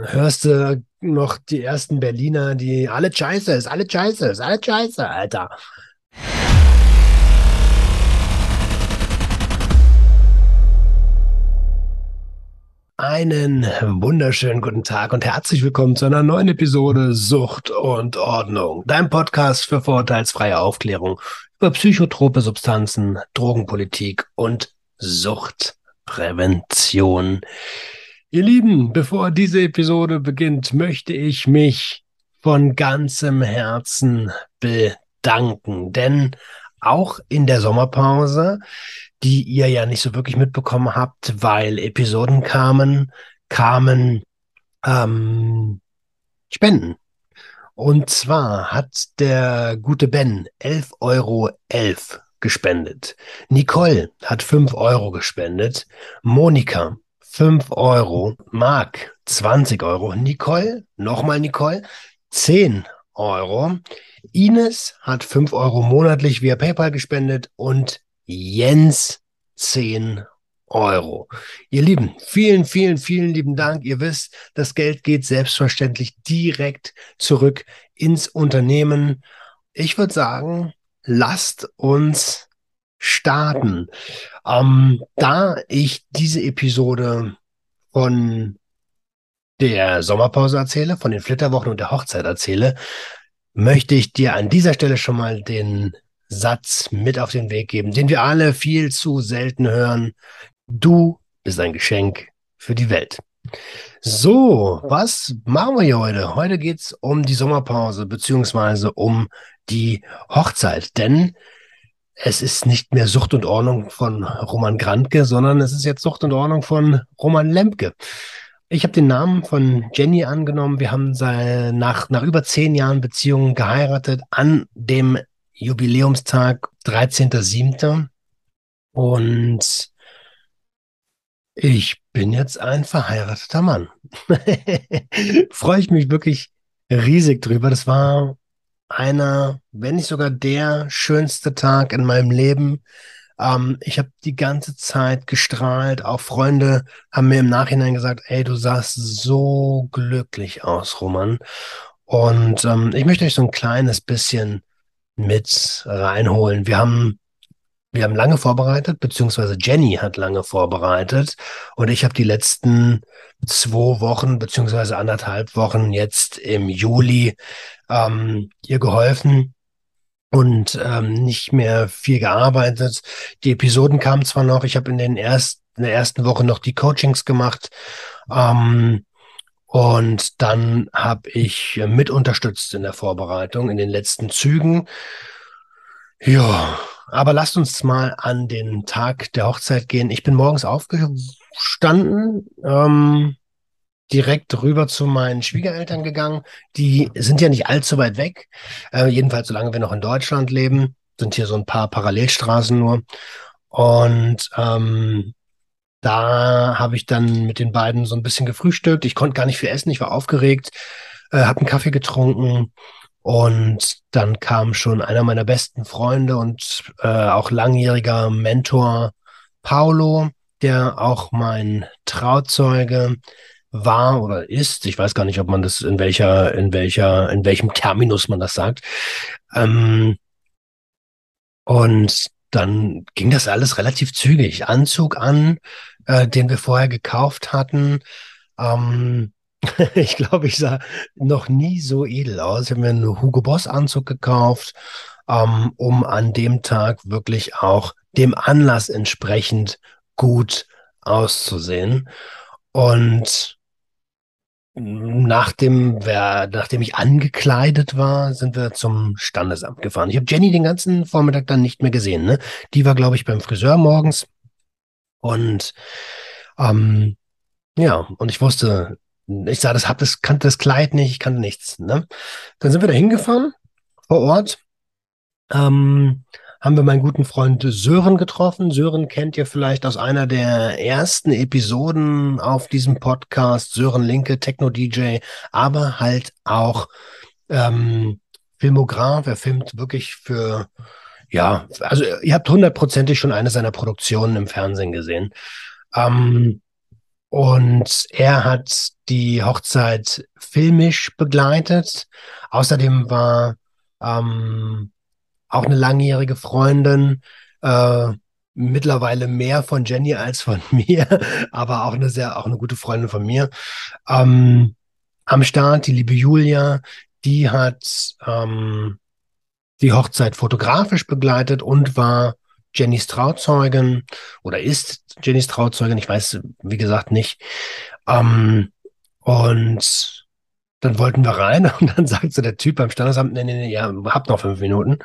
[0.00, 5.08] hörst du noch die ersten Berliner, die alle scheiße ist, alle scheiße ist, alle scheiße,
[5.08, 5.50] Alter.
[12.96, 19.10] Einen wunderschönen guten Tag und herzlich willkommen zu einer neuen Episode Sucht und Ordnung, dein
[19.10, 21.20] Podcast für vorurteilsfreie Aufklärung
[21.60, 27.40] über psychotrope Substanzen, Drogenpolitik und Suchtprävention.
[28.30, 32.04] Ihr Lieben, bevor diese Episode beginnt, möchte ich mich
[32.42, 34.30] von ganzem Herzen
[34.60, 36.36] bedanken, denn
[36.78, 38.58] auch in der Sommerpause,
[39.22, 43.12] die ihr ja nicht so wirklich mitbekommen habt, weil Episoden kamen,
[43.48, 44.22] kamen
[44.84, 45.80] ähm,
[46.50, 46.96] Spenden.
[47.74, 51.50] Und zwar hat der gute Ben 11,11 Euro
[52.40, 53.16] gespendet.
[53.48, 55.86] Nicole hat 5 Euro gespendet.
[56.22, 56.98] Monika
[57.30, 58.36] 5 Euro.
[58.50, 60.14] Marc, 20 Euro.
[60.14, 61.82] Nicole, nochmal Nicole,
[62.30, 63.78] 10 Euro.
[64.32, 69.20] Ines hat 5 Euro monatlich via PayPal gespendet und Jens
[69.56, 70.24] 10
[70.66, 71.28] Euro.
[71.70, 73.84] Ihr Lieben, vielen, vielen, vielen lieben Dank.
[73.84, 79.22] Ihr wisst, das Geld geht selbstverständlich direkt zurück ins Unternehmen.
[79.72, 80.72] Ich würde sagen,
[81.04, 82.47] lasst uns
[82.98, 83.88] starten.
[84.46, 87.36] Ähm, da ich diese Episode
[87.92, 88.58] von
[89.60, 92.74] der Sommerpause erzähle, von den Flitterwochen und der Hochzeit erzähle,
[93.54, 95.92] möchte ich dir an dieser Stelle schon mal den
[96.28, 100.12] Satz mit auf den Weg geben, den wir alle viel zu selten hören.
[100.66, 103.18] Du bist ein Geschenk für die Welt.
[104.00, 106.34] So, was machen wir hier heute?
[106.34, 109.28] Heute geht's um die Sommerpause beziehungsweise um
[109.70, 111.34] die Hochzeit, denn
[112.20, 116.24] es ist nicht mehr Sucht und Ordnung von Roman Grantke, sondern es ist jetzt Sucht
[116.24, 117.94] und Ordnung von Roman Lemke.
[118.68, 120.80] Ich habe den Namen von Jenny angenommen.
[120.80, 125.18] Wir haben nach, nach über zehn Jahren Beziehung geheiratet an dem
[125.52, 128.08] Jubiläumstag 13.07.
[128.92, 129.90] Und
[131.54, 133.88] ich bin jetzt ein verheirateter Mann.
[135.50, 136.50] Freue ich mich wirklich
[136.90, 137.70] riesig drüber.
[137.70, 138.36] Das war
[138.88, 142.82] einer, wenn nicht sogar der schönste Tag in meinem Leben.
[143.38, 146.04] Ähm, ich habe die ganze Zeit gestrahlt.
[146.04, 151.38] Auch Freunde haben mir im Nachhinein gesagt, ey, du sahst so glücklich aus, Roman.
[152.04, 154.62] Und ähm, ich möchte euch so ein kleines bisschen
[155.16, 156.66] mit reinholen.
[156.66, 157.18] Wir haben
[157.90, 161.36] wir haben lange vorbereitet, beziehungsweise Jenny hat lange vorbereitet
[161.74, 163.00] und ich habe die letzten
[163.46, 167.34] zwei Wochen, beziehungsweise anderthalb Wochen jetzt im Juli
[167.88, 169.54] ähm, ihr geholfen
[170.30, 173.02] und ähm, nicht mehr viel gearbeitet.
[173.44, 176.58] Die Episoden kamen zwar noch, ich habe in den ersten, in der ersten Woche noch
[176.58, 177.70] die Coachings gemacht.
[178.30, 179.04] Ähm,
[179.66, 184.88] und dann habe ich mit unterstützt in der Vorbereitung, in den letzten Zügen.
[186.20, 186.78] Ja,
[187.10, 190.10] aber lasst uns mal an den Tag der Hochzeit gehen.
[190.10, 193.36] Ich bin morgens aufgestanden, ähm,
[194.12, 196.42] direkt rüber zu meinen Schwiegereltern gegangen.
[196.76, 198.48] Die sind ja nicht allzu weit weg.
[198.92, 203.02] Äh, jedenfalls, solange wir noch in Deutschland leben, sind hier so ein paar Parallelstraßen nur.
[203.68, 205.34] Und ähm,
[206.00, 209.04] da habe ich dann mit den beiden so ein bisschen gefrühstückt.
[209.04, 210.70] Ich konnte gar nicht viel essen, ich war aufgeregt,
[211.32, 212.72] äh, habe einen Kaffee getrunken
[213.22, 219.12] und dann kam schon einer meiner besten Freunde und äh, auch langjähriger Mentor
[219.62, 220.30] Paulo,
[220.62, 223.16] der auch mein Trauzeuge
[223.70, 224.86] war oder ist.
[224.86, 228.40] Ich weiß gar nicht, ob man das in welcher, in welcher, in welchem Terminus man
[228.40, 228.80] das sagt.
[229.54, 230.16] Ähm,
[231.64, 234.68] und dann ging das alles relativ zügig.
[234.68, 235.58] Anzug an,
[236.06, 238.00] äh, den wir vorher gekauft hatten.
[238.58, 239.32] Ähm,
[239.94, 240.78] ich glaube, ich sah
[241.14, 242.64] noch nie so edel aus.
[242.64, 244.72] Ich habe mir einen Hugo Boss Anzug gekauft,
[245.28, 249.78] ähm, um an dem Tag wirklich auch dem Anlass entsprechend
[250.16, 250.66] gut
[251.02, 252.08] auszusehen.
[252.72, 253.57] Und
[254.80, 260.10] Nachdem, wer, nachdem ich angekleidet war, sind wir zum Standesamt gefahren.
[260.10, 262.24] Ich habe Jenny den ganzen Vormittag dann nicht mehr gesehen.
[262.24, 262.38] Ne?
[262.74, 264.26] Die war, glaube ich, beim Friseur morgens.
[265.20, 265.72] Und
[266.58, 267.16] ähm,
[267.76, 271.40] ja, und ich wusste, ich sah das, hab das, kannte das Kleid nicht, ich kannte
[271.40, 271.78] nichts.
[271.78, 272.06] Ne?
[272.58, 273.52] Dann sind wir da hingefahren
[274.06, 274.58] vor Ort.
[275.52, 276.24] Ähm,
[276.60, 278.70] haben wir meinen guten Freund Sören getroffen.
[278.70, 283.74] Sören kennt ihr vielleicht aus einer der ersten Episoden auf diesem Podcast.
[283.74, 285.18] Sören Linke, Techno-DJ,
[285.52, 286.88] aber halt auch
[287.48, 288.20] ähm,
[288.58, 289.26] Filmograf.
[289.26, 290.68] Er filmt wirklich für,
[291.30, 295.32] ja, also ihr habt hundertprozentig schon eine seiner Produktionen im Fernsehen gesehen.
[295.94, 296.60] Ähm,
[297.30, 302.06] Und er hat die Hochzeit filmisch begleitet.
[302.50, 303.56] Außerdem war
[304.02, 304.92] ähm,
[305.48, 307.22] auch eine langjährige Freundin,
[307.62, 308.12] äh,
[308.54, 311.06] mittlerweile mehr von Jenny als von mir,
[311.52, 313.50] aber auch eine sehr, auch eine gute Freundin von mir.
[314.08, 314.74] Ähm,
[315.24, 316.80] am Start, die liebe Julia,
[317.24, 318.98] die hat ähm,
[319.80, 322.34] die Hochzeit fotografisch begleitet und war
[322.74, 324.04] Jennys Trauzeugin
[324.42, 327.40] oder ist Jennys Trauzeugin, ich weiß, wie gesagt, nicht.
[328.06, 328.72] Ähm,
[329.20, 330.26] und
[330.80, 333.72] dann wollten wir rein und dann sagt so der Typ beim Standesamt, nee, nee, nee,
[333.72, 334.98] ja, habt noch fünf Minuten.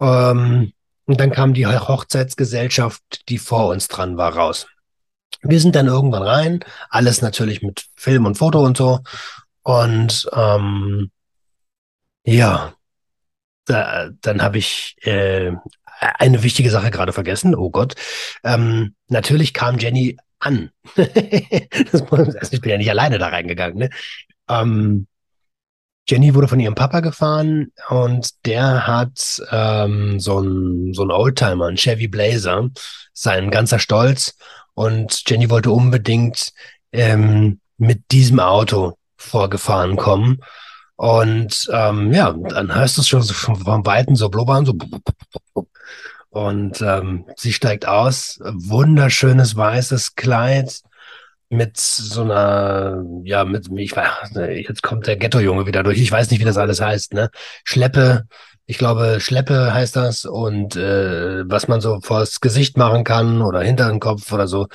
[0.00, 0.72] Ähm,
[1.06, 4.66] und dann kam die Hochzeitsgesellschaft, die vor uns dran war, raus.
[5.42, 9.00] Wir sind dann irgendwann rein, alles natürlich mit Film und Foto und so.
[9.62, 11.10] Und ähm,
[12.24, 12.74] ja,
[13.64, 15.52] da, dann habe ich äh,
[16.00, 17.54] eine wichtige Sache gerade vergessen.
[17.54, 17.94] Oh Gott.
[18.44, 20.70] Ähm, natürlich kam Jenny an.
[20.96, 23.78] das, ich bin ja nicht alleine da reingegangen.
[23.78, 23.90] Ne?
[24.48, 25.06] Ähm,
[26.08, 31.76] Jenny wurde von ihrem Papa gefahren und der hat ähm, so ein so Oldtimer, ein
[31.76, 32.70] Chevy Blazer,
[33.12, 34.34] sein ganzer Stolz.
[34.72, 36.52] Und Jenny wollte unbedingt
[36.92, 40.38] ähm, mit diesem Auto vorgefahren kommen.
[40.96, 44.74] Und ähm, ja, dann hörst du es schon so von Weitem so blubbern, so.
[46.30, 50.82] Und ähm, sie steigt aus, wunderschönes weißes Kleid,
[51.50, 56.00] mit so einer, ja, mit, ich weiß, jetzt kommt der Ghetto-Junge wieder durch.
[56.00, 57.30] Ich weiß nicht, wie das alles heißt, ne?
[57.64, 58.26] Schleppe,
[58.66, 63.62] ich glaube, Schleppe heißt das und äh, was man so vors Gesicht machen kann oder
[63.62, 64.68] hinter den Kopf oder so.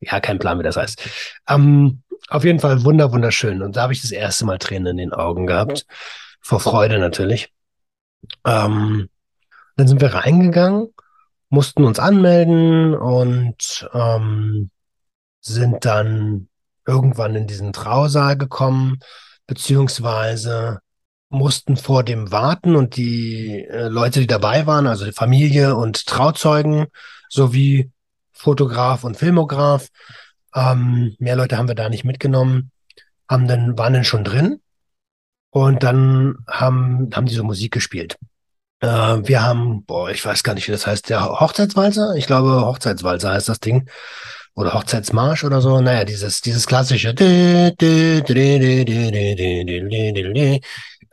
[0.00, 1.02] Ja, kein Plan, wie das heißt.
[1.48, 3.62] Ähm, auf jeden Fall wunder, wunderschön.
[3.62, 5.86] Und da habe ich das erste Mal Tränen in den Augen gehabt.
[6.40, 7.50] Vor Freude natürlich.
[8.46, 9.08] Ähm,
[9.76, 10.88] dann sind wir reingegangen,
[11.48, 14.70] mussten uns anmelden und ähm,
[15.46, 16.48] sind dann
[16.86, 18.98] irgendwann in diesen Trausaal gekommen,
[19.46, 20.80] beziehungsweise
[21.28, 26.06] mussten vor dem warten und die äh, Leute, die dabei waren, also die Familie und
[26.06, 26.86] Trauzeugen
[27.28, 27.90] sowie
[28.32, 29.88] Fotograf und Filmograf,
[30.54, 32.70] ähm, mehr Leute haben wir da nicht mitgenommen,
[33.28, 34.60] haben dann, waren dann schon drin
[35.50, 38.16] und dann haben, haben die so Musik gespielt.
[38.80, 42.14] Äh, wir haben, boah, ich weiß gar nicht, wie das heißt, der Hochzeitswalzer?
[42.16, 43.88] Ich glaube, Hochzeitswalzer heißt das Ding
[44.54, 45.80] oder Hochzeitsmarsch oder so.
[45.80, 47.14] Naja, dieses, dieses klassische.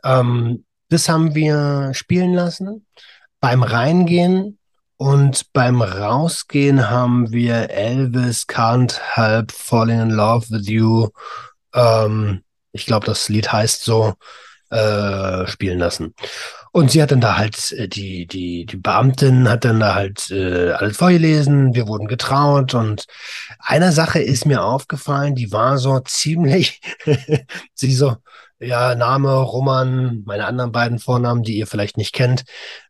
[0.04, 2.86] Ähm, das haben wir spielen lassen.
[3.40, 4.58] Beim Reingehen
[4.96, 11.08] und beim Rausgehen haben wir Elvis Can't Help Falling in Love with You.
[11.74, 12.42] Ähm,
[12.72, 14.14] ich glaube, das Lied heißt so,
[14.70, 16.14] äh, spielen lassen.
[16.74, 20.30] Und sie hat dann da halt, äh, die, die, die Beamtin hat dann da halt
[20.30, 23.04] äh, alles vorgelesen, wir wurden getraut und
[23.58, 26.80] eine Sache ist mir aufgefallen, die war so ziemlich,
[27.74, 28.16] sie so,
[28.58, 32.44] ja, Name, Roman, meine anderen beiden Vornamen, die ihr vielleicht nicht kennt,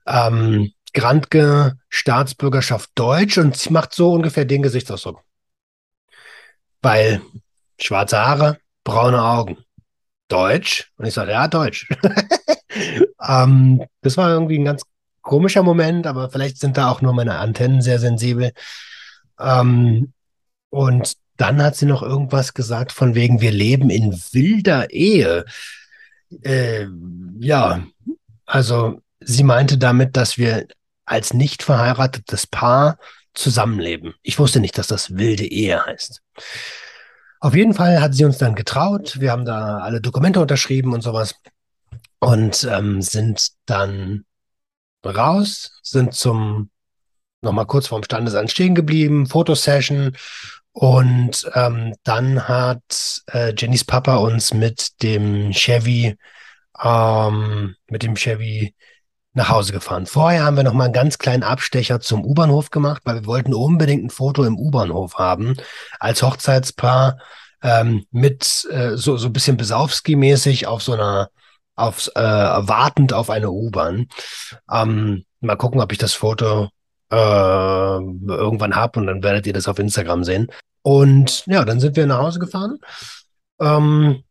[0.06, 5.22] ähm, Grantke, Staatsbürgerschaft Deutsch und sie macht so ungefähr den Gesichtsausdruck.
[6.82, 7.22] Weil
[7.80, 9.58] schwarze Haare, braune Augen.
[10.28, 10.92] Deutsch?
[10.96, 11.88] Und ich sage, ja, Deutsch.
[13.26, 14.82] ähm, das war irgendwie ein ganz
[15.22, 18.52] komischer Moment, aber vielleicht sind da auch nur meine Antennen sehr sensibel.
[19.38, 20.12] Ähm,
[20.70, 25.44] und dann hat sie noch irgendwas gesagt von wegen, wir leben in wilder Ehe.
[26.42, 26.86] Äh,
[27.38, 27.84] ja,
[28.46, 30.66] also sie meinte damit, dass wir
[31.04, 32.98] als nicht verheiratetes Paar
[33.34, 34.14] zusammenleben.
[34.22, 36.20] Ich wusste nicht, dass das wilde Ehe heißt.
[37.40, 39.20] Auf jeden Fall hat sie uns dann getraut.
[39.20, 41.34] Wir haben da alle Dokumente unterschrieben und sowas
[42.22, 44.24] und ähm, sind dann
[45.04, 46.70] raus, sind zum
[47.40, 50.16] nochmal kurz vorm Standesamt stehen geblieben, Fotosession
[50.70, 56.16] und ähm, dann hat äh, Jennys Papa uns mit dem Chevy
[56.80, 58.72] ähm, mit dem Chevy
[59.32, 60.06] nach Hause gefahren.
[60.06, 63.52] Vorher haben wir noch mal einen ganz kleinen Abstecher zum U-Bahnhof gemacht, weil wir wollten
[63.52, 65.56] unbedingt ein Foto im U-Bahnhof haben
[65.98, 67.18] als Hochzeitspaar
[67.64, 71.30] ähm, mit äh, so so ein bisschen Besowski-mäßig auf so einer
[71.74, 74.08] auf äh, wartend auf eine U-Bahn.
[74.70, 76.68] Ähm, mal gucken, ob ich das Foto
[77.10, 80.48] äh, irgendwann habe und dann werdet ihr das auf Instagram sehen.
[80.82, 82.78] Und ja, dann sind wir nach Hause gefahren.
[83.60, 84.24] Ähm,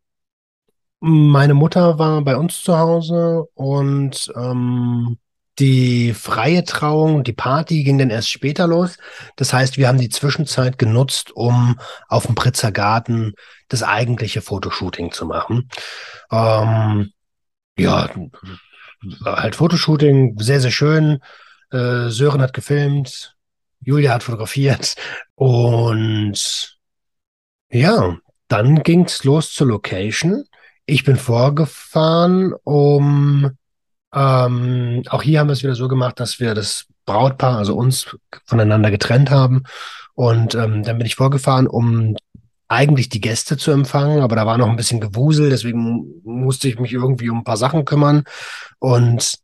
[1.00, 5.18] meine Mutter war bei uns zu Hause und ähm,
[5.58, 8.98] die freie Trauung, die Party ging dann erst später los.
[9.36, 13.34] Das heißt, wir haben die Zwischenzeit genutzt, um auf dem Pritzer Garten
[13.68, 15.68] das eigentliche Fotoshooting zu machen.
[16.30, 17.12] Ähm,
[17.78, 18.10] ja,
[19.24, 21.20] halt Fotoshooting, sehr, sehr schön.
[21.70, 23.36] Äh, Sören hat gefilmt,
[23.80, 24.94] Julia hat fotografiert
[25.34, 26.78] und
[27.70, 30.44] Ja, dann ging's los zur Location.
[30.86, 33.56] Ich bin vorgefahren, um
[34.14, 38.14] ähm, auch hier haben wir es wieder so gemacht, dass wir das Brautpaar, also uns,
[38.44, 39.62] voneinander getrennt haben.
[40.14, 42.14] Und ähm, dann bin ich vorgefahren, um
[42.72, 46.78] eigentlich die Gäste zu empfangen, aber da war noch ein bisschen Gewusel, deswegen musste ich
[46.78, 48.24] mich irgendwie um ein paar Sachen kümmern
[48.78, 49.42] und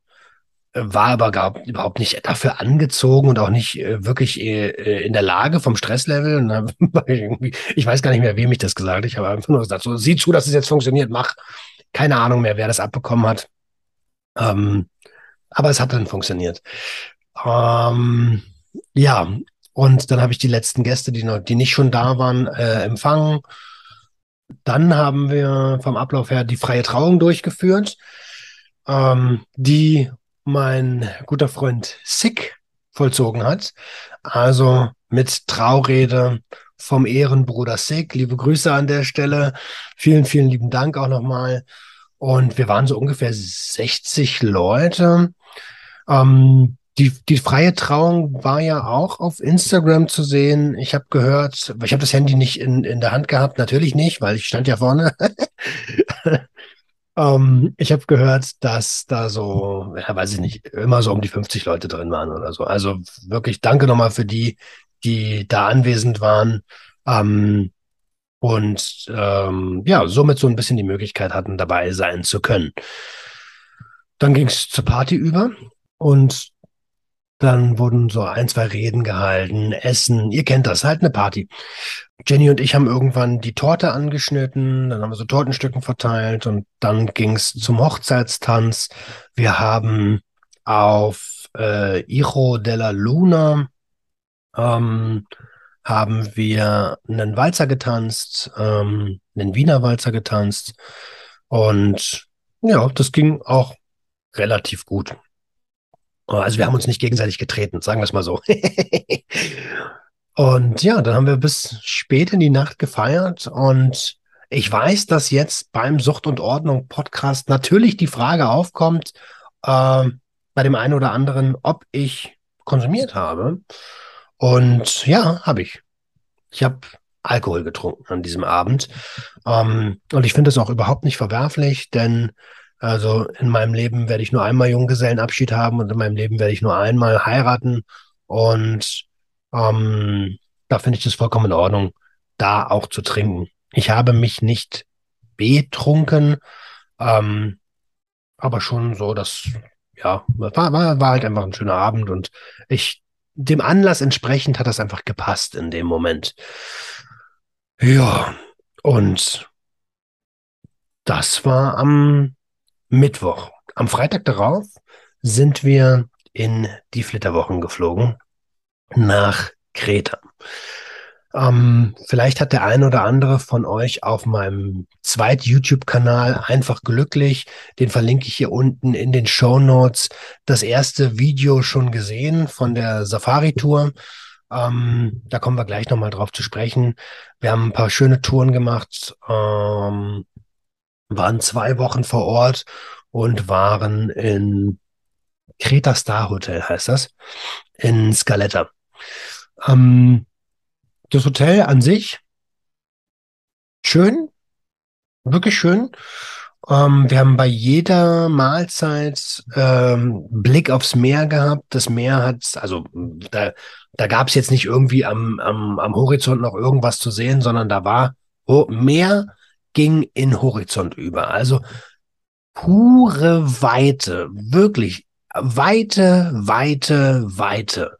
[0.78, 5.12] äh, war aber gar, überhaupt nicht dafür angezogen und auch nicht äh, wirklich äh, in
[5.12, 6.38] der Lage vom Stresslevel.
[6.38, 6.72] Und dann
[7.06, 9.06] ich, ich weiß gar nicht mehr, wem ich das gesagt habe.
[9.06, 11.34] Ich habe einfach nur gesagt, so, sieh zu, dass es jetzt funktioniert, mach.
[11.92, 13.48] Keine Ahnung mehr, wer das abbekommen hat.
[14.38, 14.88] Ähm,
[15.50, 16.62] aber es hat dann funktioniert.
[17.44, 18.42] Ähm,
[18.94, 19.28] ja,
[19.78, 22.82] und dann habe ich die letzten Gäste, die, noch, die nicht schon da waren, äh,
[22.82, 23.42] empfangen.
[24.64, 27.96] Dann haben wir vom Ablauf her die freie Trauung durchgeführt,
[28.88, 30.10] ähm, die
[30.42, 32.56] mein guter Freund Sick
[32.90, 33.72] vollzogen hat.
[34.24, 36.40] Also mit Traurede
[36.76, 38.16] vom Ehrenbruder Sick.
[38.16, 39.52] Liebe Grüße an der Stelle.
[39.96, 41.64] Vielen, vielen lieben Dank auch nochmal.
[42.16, 45.32] Und wir waren so ungefähr 60 Leute.
[46.08, 50.76] Ähm, die, die freie Trauung war ja auch auf Instagram zu sehen.
[50.76, 54.20] Ich habe gehört, ich habe das Handy nicht in, in der Hand gehabt, natürlich nicht,
[54.20, 55.14] weil ich stand ja vorne.
[57.16, 61.28] ähm, ich habe gehört, dass da so, ja, weiß ich nicht, immer so um die
[61.28, 62.64] 50 Leute drin waren oder so.
[62.64, 64.56] Also wirklich danke nochmal für die,
[65.04, 66.62] die da anwesend waren.
[67.06, 67.70] Ähm,
[68.40, 72.72] und ähm, ja, somit so ein bisschen die Möglichkeit hatten, dabei sein zu können.
[74.18, 75.50] Dann ging es zur Party über
[75.98, 76.52] und
[77.38, 81.48] dann wurden so ein, zwei Reden gehalten, Essen, ihr kennt das, halt eine Party.
[82.26, 86.66] Jenny und ich haben irgendwann die Torte angeschnitten, dann haben wir so Tortenstücken verteilt und
[86.80, 88.88] dann ging es zum Hochzeitstanz.
[89.34, 90.20] Wir haben
[90.64, 93.68] auf äh, Hijo della Luna
[94.56, 95.26] ähm,
[95.84, 100.74] haben wir einen Walzer getanzt, ähm, einen Wiener Walzer getanzt.
[101.46, 102.26] Und
[102.60, 103.74] ja, das ging auch
[104.34, 105.16] relativ gut.
[106.28, 108.40] Also wir haben uns nicht gegenseitig getreten, sagen wir es mal so.
[110.36, 114.18] und ja, dann haben wir bis spät in die Nacht gefeiert und
[114.50, 119.12] ich weiß, dass jetzt beim Sucht und Ordnung Podcast natürlich die Frage aufkommt,
[119.62, 120.04] äh,
[120.54, 123.60] bei dem einen oder anderen, ob ich konsumiert habe.
[124.36, 125.82] Und ja, habe ich.
[126.50, 126.80] Ich habe
[127.22, 128.88] Alkohol getrunken an diesem Abend.
[129.46, 132.32] Ähm, und ich finde es auch überhaupt nicht verwerflich, denn
[132.78, 136.52] also in meinem Leben werde ich nur einmal Junggesellenabschied haben und in meinem Leben werde
[136.52, 137.84] ich nur einmal heiraten.
[138.26, 139.04] Und
[139.52, 141.92] ähm, da finde ich es vollkommen in Ordnung,
[142.36, 143.48] da auch zu trinken.
[143.72, 144.86] Ich habe mich nicht
[145.36, 146.36] betrunken,
[146.98, 147.58] ähm,
[148.36, 149.48] aber schon so, dass,
[149.96, 152.30] ja, war, war, war halt einfach ein schöner Abend und
[152.68, 153.02] ich
[153.34, 156.34] dem Anlass entsprechend hat das einfach gepasst in dem Moment.
[157.80, 158.34] Ja,
[158.82, 159.48] und
[161.04, 162.34] das war am
[162.88, 163.50] Mittwoch.
[163.74, 164.66] Am Freitag darauf
[165.22, 168.16] sind wir in die Flitterwochen geflogen
[168.94, 170.18] nach Kreta.
[171.34, 177.44] Ähm, vielleicht hat der ein oder andere von euch auf meinem zweit YouTube-Kanal einfach glücklich,
[177.78, 180.08] den verlinke ich hier unten in den Show Notes,
[180.46, 183.92] das erste Video schon gesehen von der Safari-Tour.
[184.50, 186.94] Ähm, da kommen wir gleich nochmal drauf zu sprechen.
[187.40, 190.24] Wir haben ein paar schöne Touren gemacht, ähm,
[191.08, 192.64] waren zwei Wochen vor Ort
[193.10, 194.78] und waren in
[195.58, 197.14] Kreta Star Hotel, heißt das,
[197.74, 198.70] in Scaletta.
[199.66, 200.26] Ähm,
[201.10, 202.20] das Hotel an sich
[203.84, 204.28] schön,
[205.24, 205.90] wirklich schön.
[206.68, 211.64] Ähm, wir haben bei jeder Mahlzeit ähm, Blick aufs Meer gehabt.
[211.70, 213.52] Das Meer hat, also da,
[213.92, 217.68] da gab es jetzt nicht irgendwie am, am, am Horizont noch irgendwas zu sehen, sondern
[217.68, 219.26] da war oh, Meer
[219.72, 221.30] ging in Horizont über.
[221.30, 221.60] Also
[222.54, 227.98] pure Weite, wirklich Weite, Weite, Weite.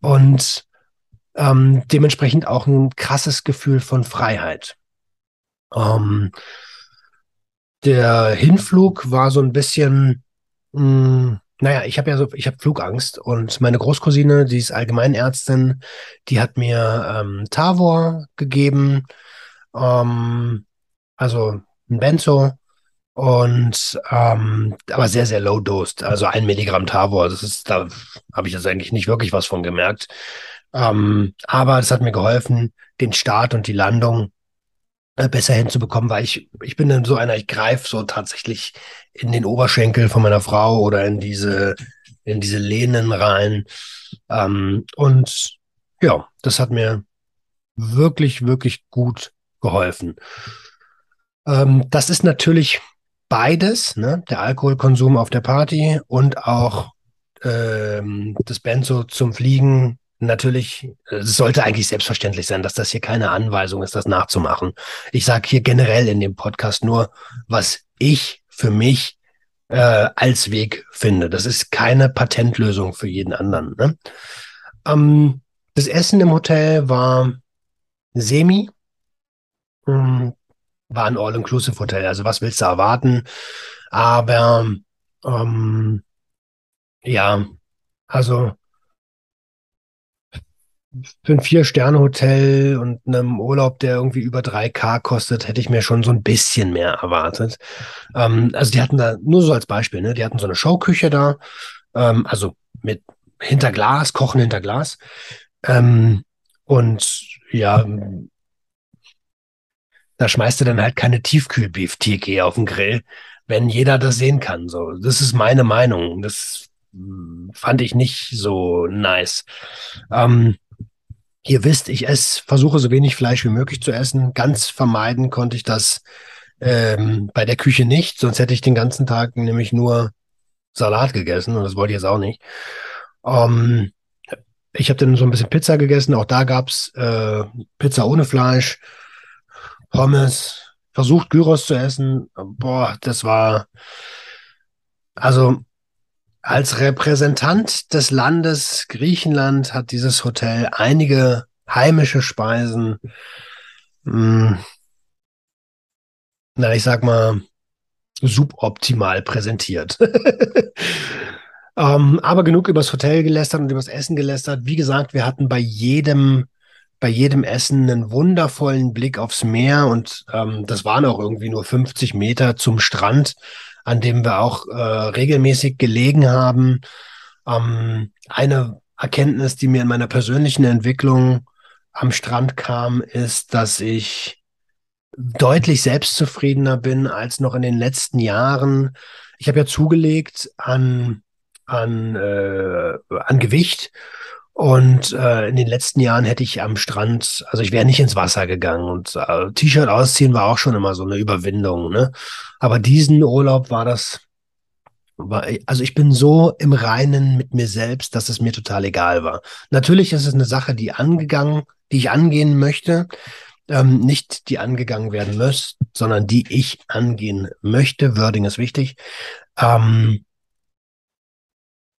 [0.00, 0.66] Und
[1.34, 4.76] ähm, dementsprechend auch ein krasses Gefühl von Freiheit.
[5.74, 6.32] Ähm,
[7.84, 10.22] der Hinflug war so ein bisschen,
[10.72, 14.72] mh, hm, naja, ich habe ja so, ich habe Flugangst und meine Großcousine, die ist
[14.72, 15.80] Allgemeinärztin,
[16.28, 19.04] die hat mir ähm, Tavor gegeben,
[19.74, 20.66] ähm,
[21.16, 22.52] also ein Benzo
[23.14, 27.28] und ähm, aber sehr, sehr low dosed, also ein Milligramm Tavor.
[27.28, 27.88] Das ist, da
[28.32, 30.08] habe ich jetzt eigentlich nicht wirklich was von gemerkt.
[30.72, 34.32] Ähm, aber das hat mir geholfen, den Start und die Landung
[35.16, 38.72] äh, besser hinzubekommen, weil ich, ich bin dann so einer, ich greife so tatsächlich
[39.12, 41.76] in den Oberschenkel von meiner Frau oder in diese,
[42.24, 43.64] in diese Lehnen rein.
[44.28, 45.56] Ähm, und
[46.02, 47.04] ja, das hat mir
[47.76, 50.16] wirklich, wirklich gut geholfen.
[51.46, 52.80] Ähm, das ist natürlich
[53.28, 54.22] beides, ne?
[54.28, 56.92] der Alkoholkonsum auf der Party und auch
[57.42, 59.98] ähm, das Benzo zum Fliegen.
[60.20, 64.72] Natürlich, es sollte eigentlich selbstverständlich sein, dass das hier keine Anweisung ist, das nachzumachen.
[65.12, 67.10] Ich sage hier generell in dem Podcast nur,
[67.48, 69.18] was ich für mich
[69.68, 71.28] äh, als Weg finde.
[71.28, 73.74] Das ist keine Patentlösung für jeden anderen.
[73.76, 73.98] Ne?
[74.86, 75.40] Ähm,
[75.74, 77.32] das Essen im Hotel war
[78.14, 78.70] semi.
[80.88, 82.06] War ein All-Inclusive-Hotel.
[82.06, 83.24] Also was willst du erwarten?
[83.90, 84.66] Aber
[85.24, 86.02] ähm,
[87.02, 87.46] ja,
[88.06, 88.52] also
[91.24, 96.02] für ein Vier-Sterne-Hotel und einem Urlaub, der irgendwie über 3K kostet, hätte ich mir schon
[96.02, 97.56] so ein bisschen mehr erwartet.
[98.14, 101.10] Ähm, also die hatten da, nur so als Beispiel, ne, die hatten so eine Showküche
[101.10, 101.36] da,
[101.94, 103.02] ähm, also mit
[103.40, 104.98] hinter Glas, Kochen hinter Glas.
[105.64, 106.24] Ähm,
[106.64, 107.84] und ja,
[110.16, 113.02] da schmeißt du dann halt keine Tiefkühlbeef-TG auf den Grill,
[113.46, 114.68] wenn jeder das sehen kann.
[114.68, 116.22] So, das ist meine Meinung.
[116.22, 119.44] Das hm, fand ich nicht so nice.
[120.10, 120.56] Ähm,
[121.46, 124.32] Ihr wisst, ich esse, versuche so wenig Fleisch wie möglich zu essen.
[124.32, 126.00] Ganz vermeiden konnte ich das
[126.60, 130.12] ähm, bei der Küche nicht, sonst hätte ich den ganzen Tag nämlich nur
[130.72, 132.40] Salat gegessen und das wollte ich jetzt auch nicht.
[133.26, 133.92] Ähm,
[134.72, 136.14] ich habe dann so ein bisschen Pizza gegessen.
[136.14, 137.44] Auch da gab's äh,
[137.78, 138.80] Pizza ohne Fleisch,
[139.94, 142.28] Pommes, versucht Gyros zu essen.
[142.34, 143.68] Boah, das war
[145.14, 145.60] also
[146.42, 152.98] als Repräsentant des Landes Griechenland hat dieses Hotel einige heimische Speisen,
[154.02, 154.58] mh, hm,
[156.56, 157.40] na, ich sag mal,
[158.20, 159.98] suboptimal präsentiert.
[161.76, 164.60] ähm, aber genug übers Hotel gelästert und übers Essen gelästert.
[164.64, 166.46] Wie gesagt, wir hatten bei jedem,
[167.04, 171.62] bei jedem Essen einen wundervollen Blick aufs Meer und ähm, das waren auch irgendwie nur
[171.62, 173.34] 50 Meter zum Strand
[173.84, 176.80] an dem wir auch äh, regelmäßig gelegen haben.
[177.46, 181.46] Ähm, eine Erkenntnis, die mir in meiner persönlichen Entwicklung
[181.92, 184.42] am Strand kam, ist, dass ich
[185.16, 188.96] deutlich selbstzufriedener bin als noch in den letzten Jahren.
[189.38, 191.22] Ich habe ja zugelegt an,
[191.66, 193.92] an, äh, an Gewicht
[194.54, 198.14] und äh, in den letzten Jahren hätte ich am Strand, also ich wäre nicht ins
[198.14, 201.90] Wasser gegangen und äh, T-Shirt ausziehen war auch schon immer so eine Überwindung.
[201.90, 202.12] Ne?
[202.60, 204.20] Aber diesen Urlaub war das,
[205.16, 209.24] war, also ich bin so im Reinen mit mir selbst, dass es mir total egal
[209.24, 209.42] war.
[209.70, 213.08] Natürlich ist es eine Sache, die angegangen, die ich angehen möchte.
[213.66, 218.16] Ähm, nicht die angegangen werden muss, sondern die ich angehen möchte.
[218.16, 218.94] Wording ist wichtig.
[219.58, 220.24] Ähm,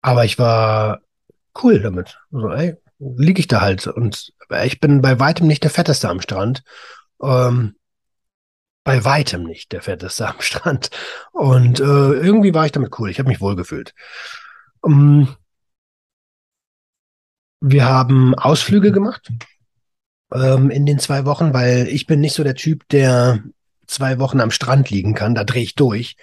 [0.02, 1.00] aber ich war
[1.62, 2.18] cool damit.
[2.32, 3.86] Also, ey, liege ich da halt.
[3.86, 4.32] Und
[4.64, 6.62] ich bin bei weitem nicht der Fetteste am Strand.
[7.22, 7.76] Ähm,
[8.84, 10.90] bei weitem nicht der Fetteste am Strand.
[11.32, 13.10] Und äh, irgendwie war ich damit cool.
[13.10, 13.94] Ich habe mich wohlgefühlt.
[14.80, 15.36] Um, ähm,
[17.66, 19.32] wir haben Ausflüge gemacht
[20.34, 23.42] ähm, in den zwei Wochen, weil ich bin nicht so der Typ, der
[23.86, 25.34] zwei Wochen am Strand liegen kann.
[25.34, 26.16] Da drehe ich durch.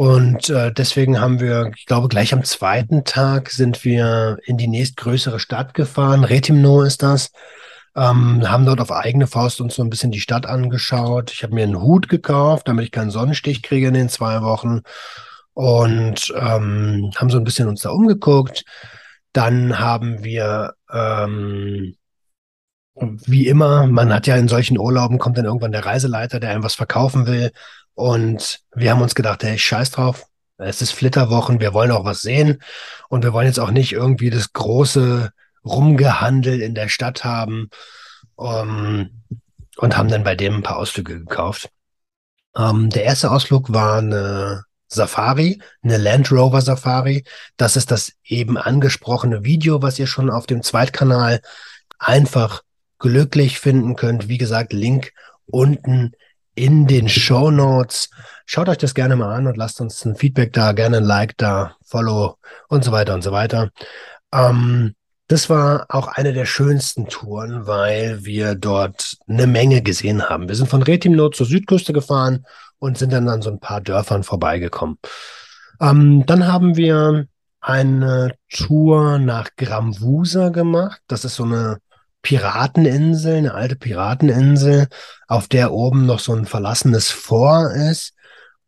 [0.00, 4.66] Und äh, deswegen haben wir, ich glaube, gleich am zweiten Tag sind wir in die
[4.66, 6.24] nächstgrößere Stadt gefahren.
[6.24, 7.32] Retimno ist das.
[7.94, 11.30] Ähm, haben dort auf eigene Faust uns so ein bisschen die Stadt angeschaut.
[11.34, 14.80] Ich habe mir einen Hut gekauft, damit ich keinen Sonnenstich kriege in den zwei Wochen.
[15.52, 18.64] Und ähm, haben so ein bisschen uns da umgeguckt.
[19.34, 21.94] Dann haben wir ähm,
[22.94, 26.62] wie immer, man hat ja in solchen Urlauben kommt dann irgendwann der Reiseleiter, der einem
[26.62, 27.50] was verkaufen will.
[27.94, 30.26] Und wir haben uns gedacht, hey, scheiß drauf.
[30.58, 32.62] Es ist Flitterwochen, wir wollen auch was sehen.
[33.08, 35.32] Und wir wollen jetzt auch nicht irgendwie das große
[35.64, 37.70] Rumgehandel in der Stadt haben.
[38.36, 39.10] Um,
[39.76, 41.70] und haben dann bei dem ein paar Ausflüge gekauft.
[42.52, 47.24] Um, ähm, der erste Ausflug war eine Safari, eine Land Rover Safari.
[47.56, 51.40] Das ist das eben angesprochene Video, was ihr schon auf dem Zweitkanal
[51.98, 52.62] einfach
[52.98, 54.28] glücklich finden könnt.
[54.28, 55.12] Wie gesagt, Link
[55.46, 56.12] unten
[56.54, 58.10] in den Show Notes.
[58.46, 61.36] Schaut euch das gerne mal an und lasst uns ein Feedback da, gerne ein Like
[61.36, 62.36] da, Follow
[62.68, 63.70] und so weiter und so weiter.
[64.32, 64.94] Ähm,
[65.28, 70.48] das war auch eine der schönsten Touren, weil wir dort eine Menge gesehen haben.
[70.48, 72.44] Wir sind von Retimno zur Südküste gefahren
[72.80, 74.98] und sind dann an so ein paar Dörfern vorbeigekommen.
[75.80, 77.26] Ähm, dann haben wir
[77.60, 81.00] eine Tour nach Gramvusa gemacht.
[81.06, 81.78] Das ist so eine
[82.22, 84.88] Pirateninsel, eine alte Pirateninsel,
[85.28, 88.14] auf der oben noch so ein verlassenes Fort ist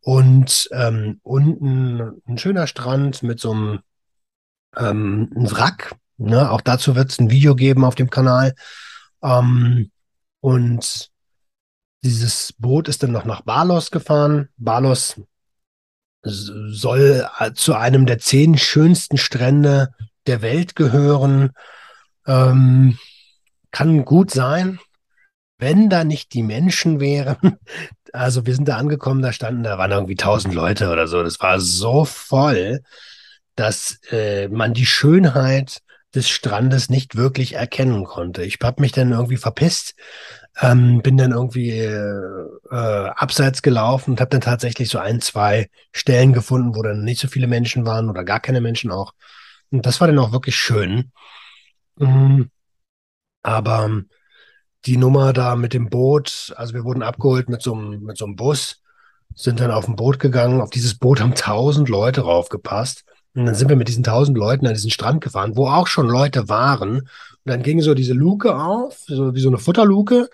[0.01, 3.79] und ähm, unten ein schöner Strand mit so einem
[4.75, 5.95] ähm, ein Wrack.
[6.17, 6.51] Ne?
[6.51, 8.53] Auch dazu wird es ein Video geben auf dem Kanal.
[9.23, 9.91] Ähm,
[10.41, 11.11] und
[12.03, 14.49] Dieses Boot ist dann noch nach Balos gefahren.
[14.57, 15.21] Balos
[16.21, 19.93] soll äh, zu einem der zehn schönsten Strände
[20.27, 21.51] der Welt gehören.
[22.27, 22.97] Ähm,
[23.73, 24.79] kann gut sein,
[25.57, 27.57] wenn da nicht die Menschen wären.
[28.15, 31.23] Also wir sind da angekommen, da standen, da waren irgendwie tausend Leute oder so.
[31.23, 32.83] Das war so voll,
[33.55, 35.79] dass äh, man die Schönheit
[36.13, 38.43] des Strandes nicht wirklich erkennen konnte.
[38.43, 39.95] Ich habe mich dann irgendwie verpisst,
[40.61, 45.71] ähm, bin dann irgendwie äh, äh, abseits gelaufen und habe dann tatsächlich so ein, zwei
[45.91, 49.13] Stellen gefunden, wo dann nicht so viele Menschen waren oder gar keine Menschen auch.
[49.71, 51.11] Und das war dann auch wirklich schön.
[51.97, 52.51] Mhm.
[53.43, 54.03] Aber
[54.85, 58.25] die Nummer da mit dem Boot, also wir wurden abgeholt mit so einem, mit so
[58.25, 58.81] einem Bus,
[59.35, 60.61] sind dann auf ein Boot gegangen.
[60.61, 63.03] Auf dieses Boot haben tausend Leute raufgepasst.
[63.35, 66.07] Und dann sind wir mit diesen tausend Leuten an diesen Strand gefahren, wo auch schon
[66.07, 66.99] Leute waren.
[66.99, 67.09] Und
[67.45, 70.29] dann ging so diese Luke auf, so wie so eine Futterluke.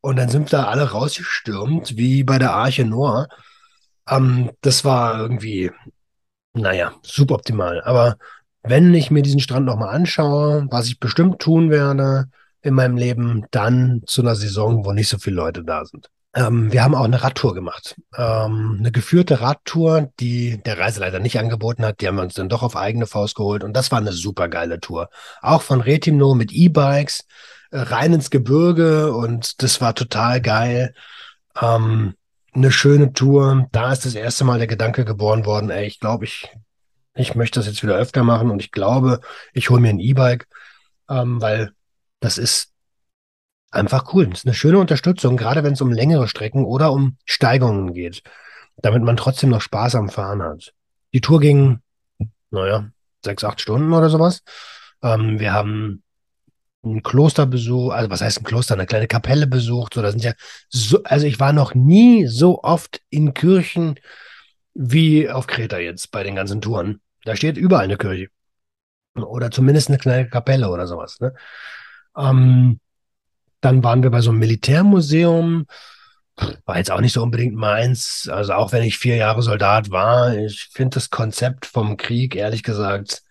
[0.00, 3.28] Und dann sind da alle rausgestürmt, wie bei der Arche Noah.
[4.08, 5.70] Ähm, das war irgendwie,
[6.54, 7.82] naja, suboptimal.
[7.82, 8.16] Aber
[8.62, 12.28] wenn ich mir diesen Strand nochmal anschaue, was ich bestimmt tun werde
[12.62, 16.10] in meinem Leben, dann zu einer Saison, wo nicht so viele Leute da sind.
[16.34, 17.96] Ähm, wir haben auch eine Radtour gemacht.
[18.16, 22.00] Ähm, eine geführte Radtour, die der Reiseleiter nicht angeboten hat.
[22.00, 23.64] Die haben wir uns dann doch auf eigene Faust geholt.
[23.64, 25.08] Und das war eine super geile Tour.
[25.40, 27.24] Auch von Retimno mit E-Bikes
[27.70, 29.12] äh, rein ins Gebirge.
[29.12, 30.94] Und das war total geil.
[31.60, 32.14] Ähm,
[32.54, 33.66] eine schöne Tour.
[33.72, 36.48] Da ist das erste Mal der Gedanke geboren worden, ey, ich glaube, ich,
[37.14, 38.50] ich möchte das jetzt wieder öfter machen.
[38.50, 39.20] Und ich glaube,
[39.54, 40.46] ich hole mir ein E-Bike,
[41.08, 41.72] ähm, weil
[42.20, 42.72] das ist
[43.70, 44.26] einfach cool.
[44.26, 48.22] Das ist eine schöne Unterstützung, gerade wenn es um längere Strecken oder um Steigungen geht,
[48.76, 50.72] damit man trotzdem noch Spaß am Fahren hat.
[51.12, 51.80] Die Tour ging,
[52.50, 52.90] naja,
[53.24, 54.42] sechs, acht Stunden oder sowas.
[55.02, 56.02] Ähm, wir haben
[56.84, 59.94] ein Kloster besucht, also was heißt ein Kloster, eine kleine Kapelle besucht.
[59.94, 60.32] So, da sind ja
[60.68, 63.98] so, also ich war noch nie so oft in Kirchen
[64.74, 67.00] wie auf Kreta jetzt bei den ganzen Touren.
[67.24, 68.28] Da steht überall eine Kirche.
[69.16, 71.18] Oder zumindest eine kleine Kapelle oder sowas.
[71.20, 71.34] Ne?
[72.18, 72.80] Ähm,
[73.60, 75.66] dann waren wir bei so einem Militärmuseum.
[76.64, 78.28] War jetzt auch nicht so unbedingt meins.
[78.32, 82.62] Also auch wenn ich vier Jahre Soldat war, ich finde das Konzept vom Krieg, ehrlich
[82.62, 83.22] gesagt,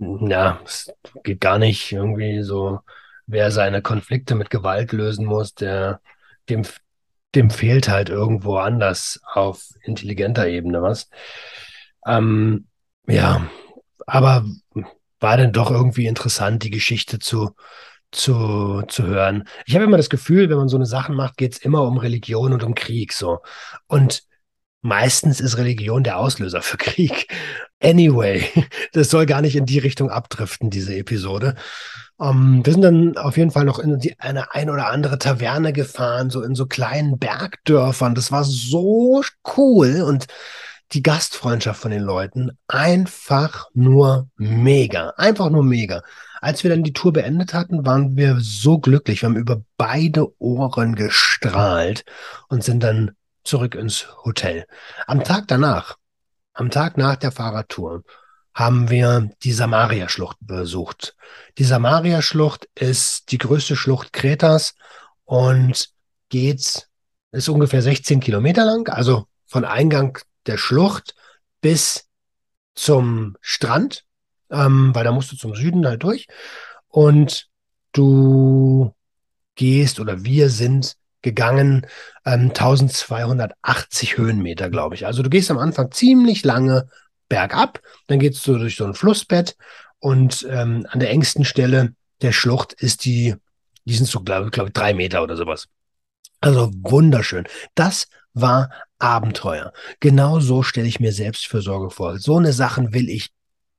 [0.00, 2.80] ja, es geht gar nicht irgendwie so,
[3.26, 6.00] wer seine Konflikte mit Gewalt lösen muss, der,
[6.48, 6.64] dem,
[7.34, 11.08] dem fehlt halt irgendwo anders auf intelligenter Ebene was.
[12.06, 12.66] Ähm,
[13.06, 13.48] ja,
[14.06, 14.44] aber
[15.22, 17.52] war denn doch irgendwie interessant, die Geschichte zu,
[18.10, 19.44] zu, zu hören.
[19.66, 21.98] Ich habe immer das Gefühl, wenn man so eine Sachen macht, geht es immer um
[21.98, 23.40] Religion und um Krieg so.
[23.86, 24.24] Und
[24.82, 27.28] meistens ist Religion der Auslöser für Krieg.
[27.82, 28.44] Anyway,
[28.92, 31.54] das soll gar nicht in die Richtung abdriften, diese Episode.
[32.18, 35.18] Um, ähm, wir sind dann auf jeden Fall noch in die, eine ein oder andere
[35.18, 38.14] Taverne gefahren, so in so kleinen Bergdörfern.
[38.14, 39.22] Das war so
[39.56, 40.26] cool und
[40.92, 45.10] die Gastfreundschaft von den Leuten einfach nur mega.
[45.16, 46.02] Einfach nur mega.
[46.40, 49.22] Als wir dann die Tour beendet hatten, waren wir so glücklich.
[49.22, 52.04] Wir haben über beide Ohren gestrahlt
[52.48, 53.12] und sind dann
[53.44, 54.66] zurück ins Hotel.
[55.06, 55.96] Am Tag danach,
[56.52, 58.02] am Tag nach der Fahrradtour,
[58.54, 61.16] haben wir die Samaria-Schlucht besucht.
[61.56, 64.74] Die Samaria-Schlucht ist die größte Schlucht Kretas
[65.24, 65.88] und
[66.28, 66.88] geht,
[67.30, 71.14] ist ungefähr 16 Kilometer lang, also von Eingang der Schlucht
[71.60, 72.08] bis
[72.74, 74.04] zum Strand
[74.52, 76.28] ähm, weil da musst du zum Süden halt durch.
[76.88, 77.48] Und
[77.92, 78.94] du
[79.54, 81.86] gehst oder wir sind gegangen
[82.24, 85.06] ähm, 1280 Höhenmeter, glaube ich.
[85.06, 86.88] Also du gehst am Anfang ziemlich lange
[87.28, 89.56] bergab, dann gehst du durch so ein Flussbett
[89.98, 93.36] und ähm, an der engsten Stelle der Schlucht ist die,
[93.84, 95.68] die sind so, glaube glaub ich, drei Meter oder sowas.
[96.42, 97.44] Also wunderschön.
[97.74, 99.72] Das war Abenteuer.
[100.00, 102.18] Genau so stelle ich mir Selbstfürsorge vor.
[102.18, 103.30] So eine Sachen will ich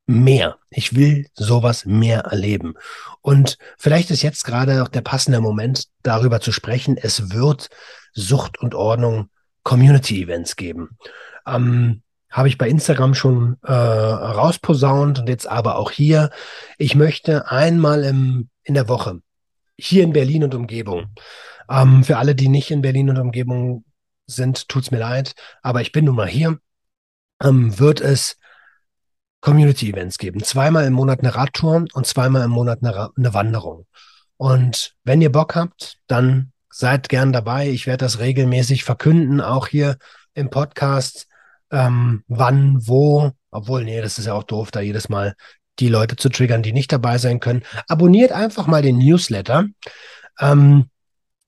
[0.06, 0.58] mehr.
[0.70, 2.76] Ich will sowas mehr erleben.
[3.22, 6.98] Und vielleicht ist jetzt gerade auch der passende Moment, darüber zu sprechen.
[6.98, 7.70] Es wird
[8.14, 9.30] Sucht und Ordnung
[9.64, 10.98] Community Events geben.
[11.46, 16.32] Ähm, habe ich bei Instagram schon äh, rausposaunt und jetzt aber auch hier.
[16.78, 19.20] Ich möchte einmal im, in der Woche
[19.78, 21.08] hier in Berlin und Umgebung.
[21.70, 23.86] Ähm, für alle, die nicht in Berlin und Umgebung
[24.26, 26.60] sind, tut's mir leid, aber ich bin nun mal hier.
[27.42, 28.38] Ähm, wird es
[29.42, 30.42] Community-Events geben.
[30.42, 33.86] Zweimal im Monat eine Radtour und zweimal im Monat eine, eine Wanderung.
[34.38, 37.70] Und wenn ihr Bock habt, dann seid gern dabei.
[37.70, 39.98] Ich werde das regelmäßig verkünden, auch hier
[40.34, 41.28] im Podcast,
[41.72, 43.32] ähm, wann, wo.
[43.52, 45.36] Obwohl, nee, das ist ja auch doof, da jedes Mal
[45.80, 47.64] die Leute zu triggern, die nicht dabei sein können.
[47.88, 49.66] Abonniert einfach mal den Newsletter.
[50.40, 50.90] Ähm,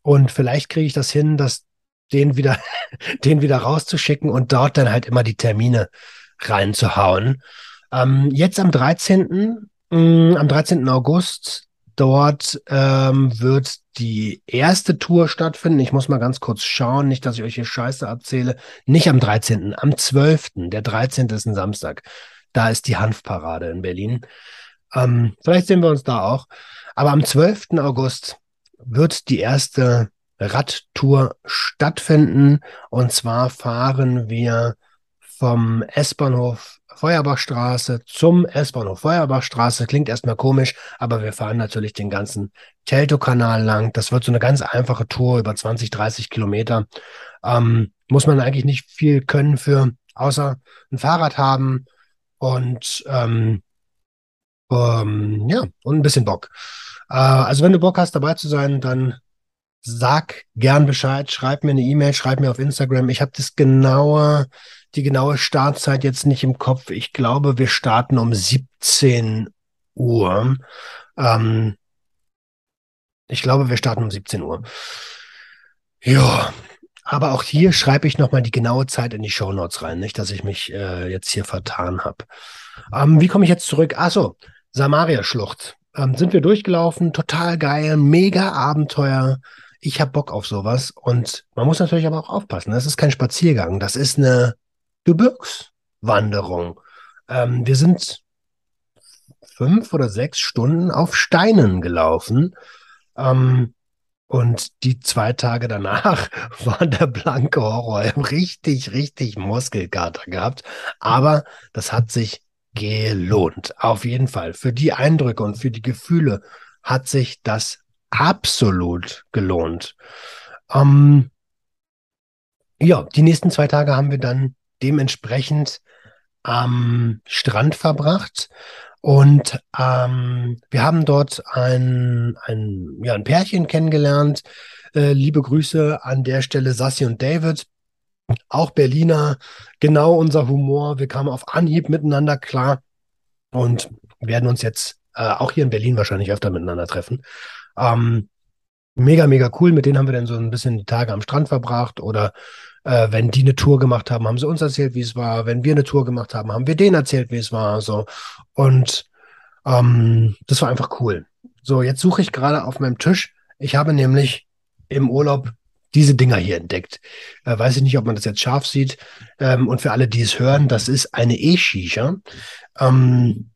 [0.06, 1.66] Und vielleicht kriege ich das hin, dass
[2.14, 2.60] den wieder,
[3.26, 5.90] den wieder rauszuschicken und dort dann halt immer die Termine
[6.40, 7.42] reinzuhauen.
[7.92, 9.68] Ähm, jetzt am 13.
[9.90, 10.88] Mh, mm, am 13.
[10.90, 15.80] August, dort ähm, wird die erste Tour stattfinden.
[15.80, 18.58] Ich muss mal ganz kurz schauen, nicht, dass ich euch hier Scheiße erzähle.
[18.86, 20.50] Nicht am 13., am 12.
[20.56, 21.30] Der 13.
[21.30, 22.04] ist ein Samstag.
[22.54, 24.22] Da ist die Hanfparade in Berlin.
[24.94, 26.46] Ähm, vielleicht sehen wir uns da auch.
[26.94, 27.80] Aber am 12.
[27.80, 28.38] August
[28.86, 32.60] wird die erste Radtour stattfinden.
[32.90, 34.76] Und zwar fahren wir
[35.20, 39.86] vom S-Bahnhof Feuerbachstraße zum S-Bahnhof Feuerbachstraße.
[39.86, 42.52] Klingt erstmal komisch, aber wir fahren natürlich den ganzen
[42.86, 43.92] Teltow-Kanal lang.
[43.94, 46.88] Das wird so eine ganz einfache Tour über 20, 30 Kilometer.
[47.44, 50.58] Ähm, muss man eigentlich nicht viel können für, außer
[50.92, 51.86] ein Fahrrad haben
[52.38, 53.62] und ähm,
[54.72, 56.50] ähm, ja, und ein bisschen Bock.
[57.10, 59.16] Äh, also wenn du Bock hast, dabei zu sein, dann
[59.82, 63.10] sag gern Bescheid, schreib mir eine E-Mail, schreib mir auf Instagram.
[63.10, 64.48] Ich habe das genaue,
[64.96, 66.90] die genaue Startzeit jetzt nicht im Kopf.
[66.90, 69.50] Ich glaube, wir starten um 17
[69.94, 70.58] Uhr.
[71.18, 71.76] Ähm,
[73.28, 74.64] ich glaube, wir starten um 17 Uhr.
[76.02, 76.54] Ja,
[77.04, 80.18] aber auch hier schreibe ich nochmal die genaue Zeit in die Show Notes rein, nicht,
[80.18, 82.26] dass ich mich äh, jetzt hier vertan habe.
[82.92, 83.98] Ähm, wie komme ich jetzt zurück?
[83.98, 84.36] Achso,
[84.72, 85.78] Samaria-Schlucht.
[85.96, 89.40] Ähm, sind wir durchgelaufen, total geil, mega Abenteuer.
[89.80, 90.92] Ich habe Bock auf sowas.
[90.92, 92.72] Und man muss natürlich aber auch aufpassen.
[92.72, 94.56] Das ist kein Spaziergang, das ist eine
[95.06, 96.80] Gebirgswanderung.
[97.30, 98.22] Ähm, wir sind
[99.44, 102.56] fünf oder sechs Stunden auf Steinen gelaufen.
[103.16, 103.74] Ähm,
[104.28, 106.30] und die zwei Tage danach
[106.66, 108.02] waren der blanke Horror.
[108.32, 110.64] Richtig, richtig Muskelkater gehabt.
[111.00, 112.42] Aber das hat sich
[112.76, 113.74] gelohnt.
[113.78, 114.54] Auf jeden Fall.
[114.54, 116.42] Für die Eindrücke und für die Gefühle
[116.84, 117.80] hat sich das
[118.12, 119.96] absolut gelohnt.
[120.72, 121.32] Ähm,
[122.80, 125.82] ja, die nächsten zwei Tage haben wir dann dementsprechend
[126.44, 128.50] am Strand verbracht.
[129.02, 134.42] Und ähm, wir haben dort ein, ein, ja, ein Pärchen kennengelernt.
[134.96, 137.68] Äh, liebe Grüße an der Stelle Sassi und David.
[138.50, 139.38] Auch Berliner,
[139.80, 141.00] genau unser Humor.
[141.00, 142.82] Wir kamen auf Anhieb miteinander klar
[143.52, 147.24] und werden uns jetzt äh, auch hier in Berlin wahrscheinlich öfter miteinander treffen.
[147.78, 148.30] Ähm,
[148.96, 149.72] mega, mega cool.
[149.72, 152.34] Mit denen haben wir dann so ein bisschen die Tage am Strand verbracht oder
[152.84, 155.46] äh, wenn die eine Tour gemacht haben, haben sie uns erzählt, wie es war.
[155.46, 157.82] Wenn wir eine Tour gemacht haben, haben wir denen erzählt, wie es war.
[157.82, 158.06] So.
[158.54, 159.06] Und
[159.66, 161.26] ähm, das war einfach cool.
[161.64, 163.34] So, jetzt suche ich gerade auf meinem Tisch.
[163.58, 164.48] Ich habe nämlich
[164.88, 165.52] im Urlaub
[165.96, 167.00] diese Dinger hier entdeckt.
[167.46, 168.98] Äh, weiß ich nicht, ob man das jetzt scharf sieht.
[169.40, 172.16] Ähm, und für alle, die es hören, das ist eine E-Shisha.
[172.80, 173.50] Ähm,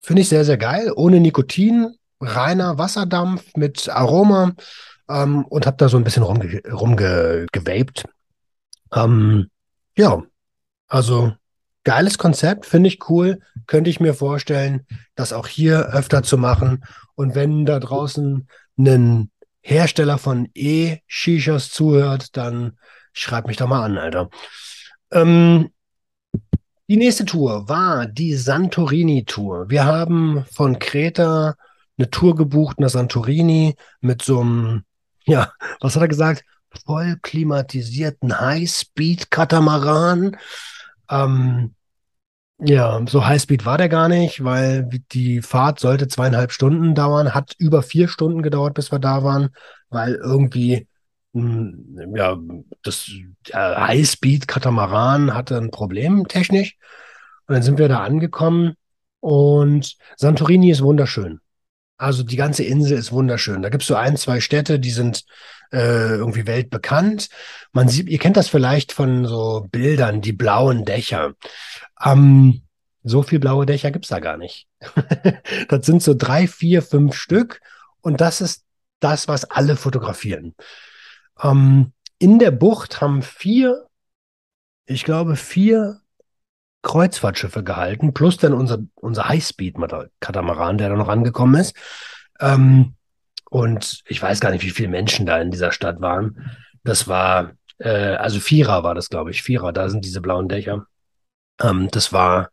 [0.00, 0.92] Finde ich sehr, sehr geil.
[0.94, 4.54] Ohne Nikotin, reiner Wasserdampf mit Aroma
[5.08, 8.04] ähm, und habe da so ein bisschen rumge rumgewaped.
[8.94, 9.50] Ähm,
[9.96, 10.22] ja,
[10.86, 11.32] also
[11.82, 13.40] geiles Konzept, finde ich cool.
[13.66, 14.86] Könnte ich mir vorstellen,
[15.16, 16.84] das auch hier öfter zu machen.
[17.16, 18.46] Und wenn da draußen
[18.78, 19.30] ein
[19.68, 22.78] Hersteller von E-Shishas zuhört, dann
[23.12, 24.30] schreib mich doch mal an, Alter.
[25.10, 25.70] Ähm,
[26.88, 29.68] die nächste Tour war die Santorini-Tour.
[29.68, 31.56] Wir haben von Kreta
[31.98, 34.84] eine Tour gebucht nach Santorini mit so einem,
[35.26, 35.50] ja,
[35.80, 36.44] was hat er gesagt?
[36.84, 40.36] Voll klimatisierten High-Speed-Katamaran.
[41.10, 41.74] Ähm,
[42.58, 47.54] ja, so Highspeed war der gar nicht, weil die Fahrt sollte zweieinhalb Stunden dauern, hat
[47.58, 49.50] über vier Stunden gedauert, bis wir da waren,
[49.90, 50.86] weil irgendwie
[51.36, 52.38] hm, ja,
[52.82, 53.10] das
[53.52, 56.78] Highspeed-Katamaran hatte ein Problem technisch.
[57.46, 58.74] Und dann sind wir da angekommen
[59.20, 61.40] und Santorini ist wunderschön.
[61.98, 63.60] Also die ganze Insel ist wunderschön.
[63.60, 65.24] Da gibt es so ein, zwei Städte, die sind
[65.72, 67.28] äh, irgendwie weltbekannt.
[67.72, 71.34] Man sieht, ihr kennt das vielleicht von so Bildern, die blauen Dächer.
[72.04, 72.62] Ähm,
[73.02, 74.66] so viel blaue Dächer gibt's da gar nicht.
[75.68, 77.60] das sind so drei, vier, fünf Stück
[78.00, 78.64] und das ist
[79.00, 80.54] das, was alle fotografieren.
[81.42, 83.86] Ähm, in der Bucht haben vier,
[84.86, 86.00] ich glaube, vier
[86.82, 91.74] Kreuzfahrtschiffe gehalten, plus dann unser, unser Highspeed-Katamaran, der da noch angekommen ist.
[92.40, 92.94] Ähm,
[93.50, 96.50] und ich weiß gar nicht, wie viele Menschen da in dieser Stadt waren.
[96.84, 99.42] Das war, äh, also Vierer war das, glaube ich.
[99.42, 100.86] Vierer, da sind diese blauen Dächer.
[101.60, 102.50] Ähm, das war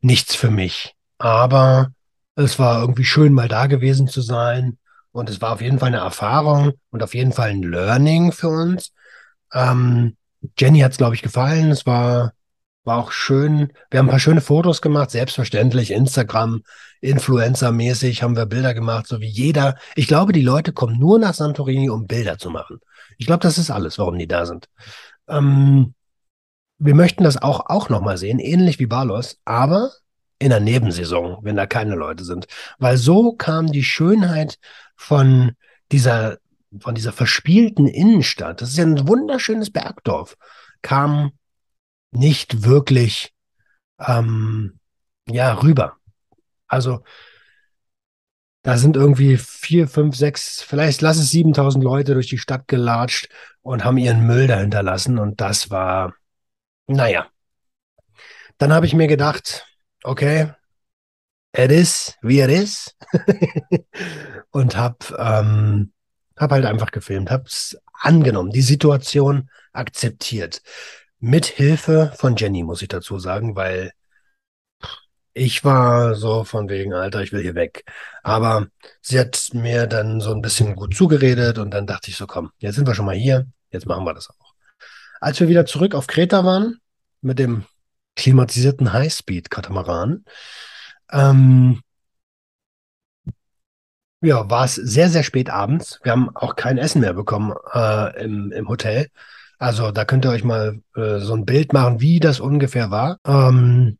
[0.00, 0.94] nichts für mich.
[1.18, 1.92] Aber
[2.36, 4.78] es war irgendwie schön, mal da gewesen zu sein.
[5.12, 8.48] Und es war auf jeden Fall eine Erfahrung und auf jeden Fall ein Learning für
[8.48, 8.92] uns.
[9.52, 10.16] Ähm,
[10.56, 11.70] Jenny hat es, glaube ich, gefallen.
[11.70, 12.32] Es war
[12.84, 13.72] War auch schön.
[13.90, 15.90] Wir haben ein paar schöne Fotos gemacht, selbstverständlich.
[15.90, 16.62] Instagram,
[17.02, 19.76] Influencer-mäßig haben wir Bilder gemacht, so wie jeder.
[19.96, 22.80] Ich glaube, die Leute kommen nur nach Santorini, um Bilder zu machen.
[23.18, 24.68] Ich glaube, das ist alles, warum die da sind.
[25.28, 25.94] Ähm,
[26.78, 29.92] wir möchten das auch, auch nochmal sehen, ähnlich wie Balos, aber
[30.38, 32.46] in der Nebensaison, wenn da keine Leute sind.
[32.78, 34.58] Weil so kam die Schönheit
[34.96, 35.52] von
[35.92, 36.38] dieser,
[36.80, 40.38] von dieser verspielten Innenstadt, das ist ja ein wunderschönes Bergdorf,
[40.80, 41.32] kam
[42.12, 43.32] nicht wirklich
[43.98, 44.78] ähm,
[45.26, 45.96] ja, rüber.
[46.66, 47.02] Also
[48.62, 53.28] da sind irgendwie vier, fünf, sechs, vielleicht lass es 7000 Leute durch die Stadt gelatscht
[53.62, 55.18] und haben ihren Müll da hinterlassen.
[55.18, 56.14] Und das war,
[56.86, 57.28] naja.
[58.58, 59.66] Dann habe ich mir gedacht,
[60.02, 60.52] okay,
[61.56, 62.94] it is, wie it is.
[64.50, 65.92] und habe ähm,
[66.36, 70.62] hab halt einfach gefilmt, habe es angenommen, die Situation akzeptiert.
[71.20, 73.92] Mit Hilfe von Jenny, muss ich dazu sagen, weil
[75.34, 77.84] ich war so von wegen, Alter, ich will hier weg.
[78.22, 78.66] Aber
[79.02, 82.50] sie hat mir dann so ein bisschen gut zugeredet und dann dachte ich so, komm,
[82.58, 84.54] jetzt sind wir schon mal hier, jetzt machen wir das auch.
[85.20, 86.80] Als wir wieder zurück auf Kreta waren,
[87.20, 87.64] mit dem
[88.16, 90.24] klimatisierten Highspeed-Katamaran,
[91.12, 91.80] ähm,
[94.22, 96.00] ja, war es sehr, sehr spät abends.
[96.02, 99.08] Wir haben auch kein Essen mehr bekommen äh, im, im Hotel.
[99.60, 103.18] Also da könnt ihr euch mal äh, so ein Bild machen, wie das ungefähr war.
[103.26, 103.98] Ähm,